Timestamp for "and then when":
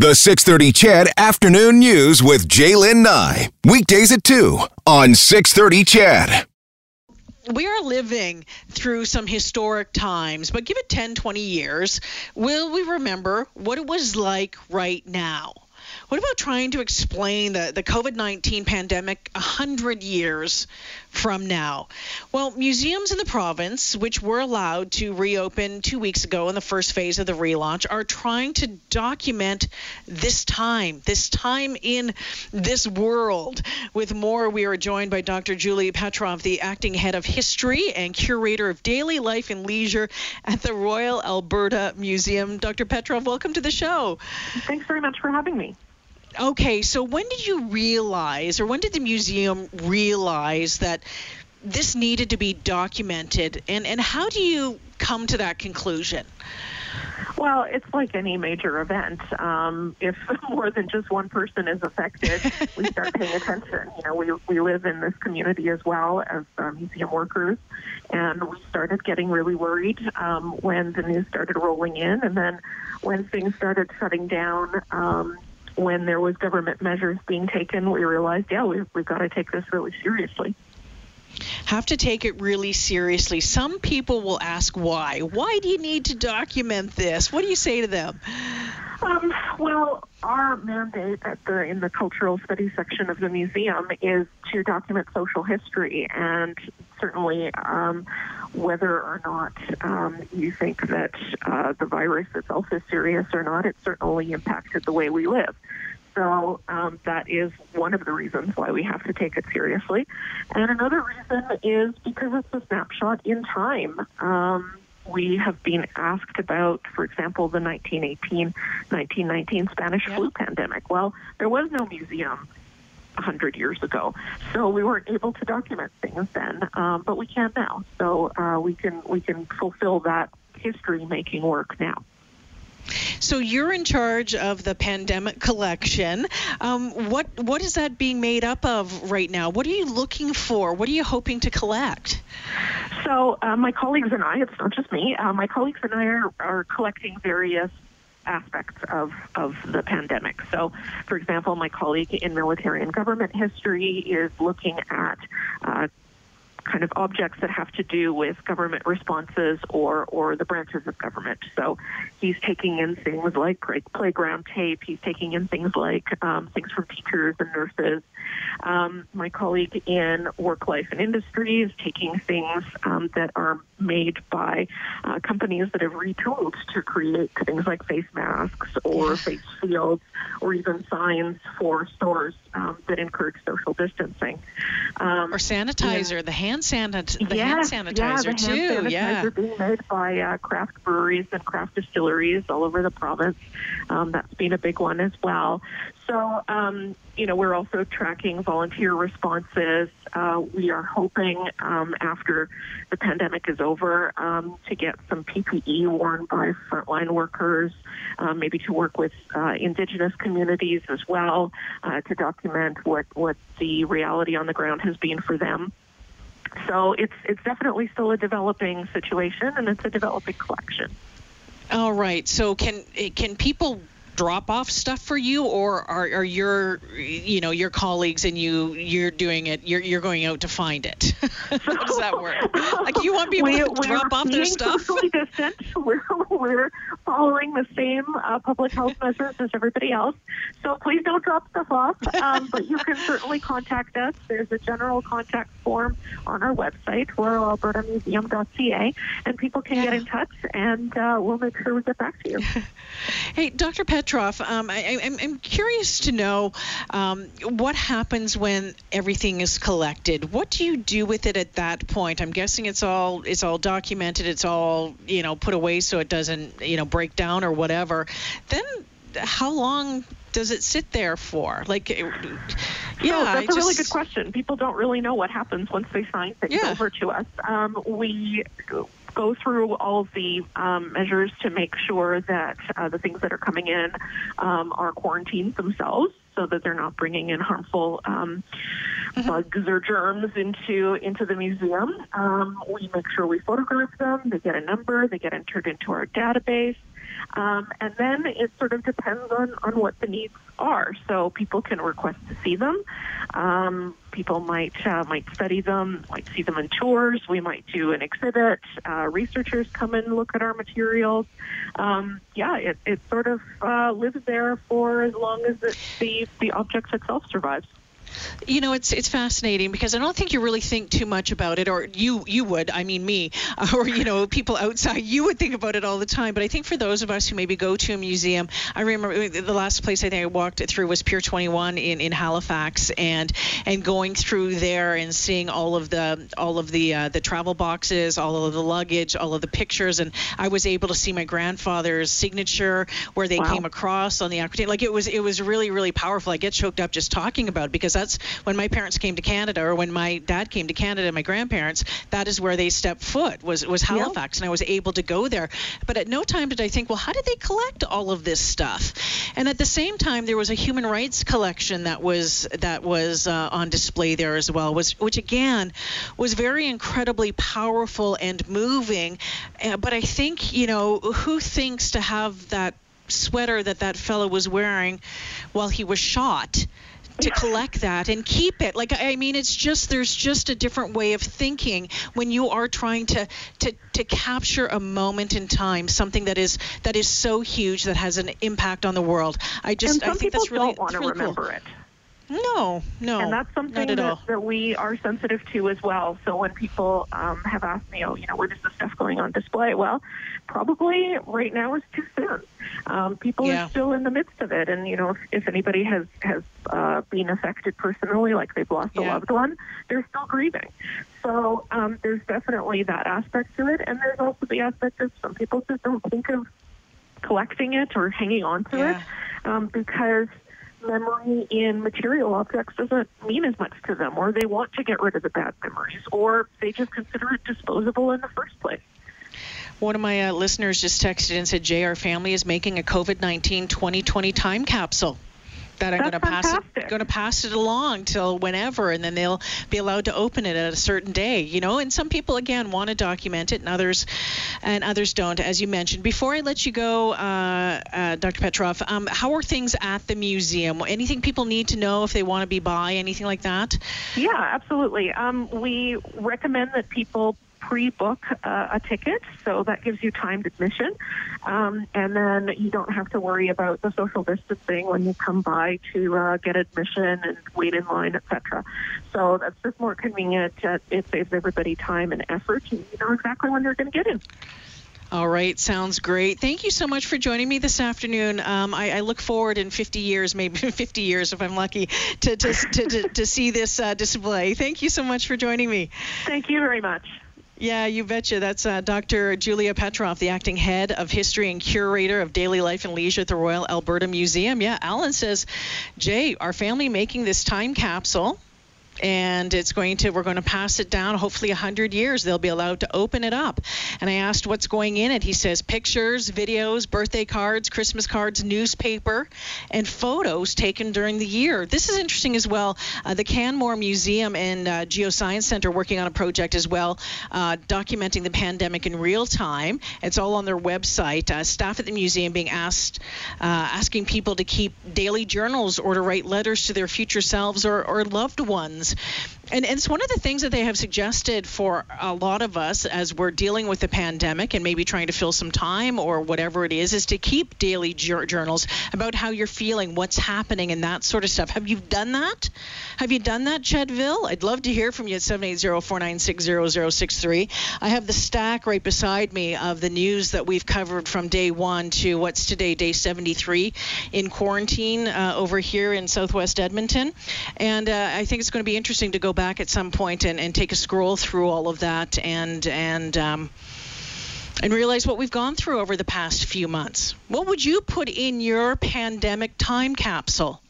72.22-73.26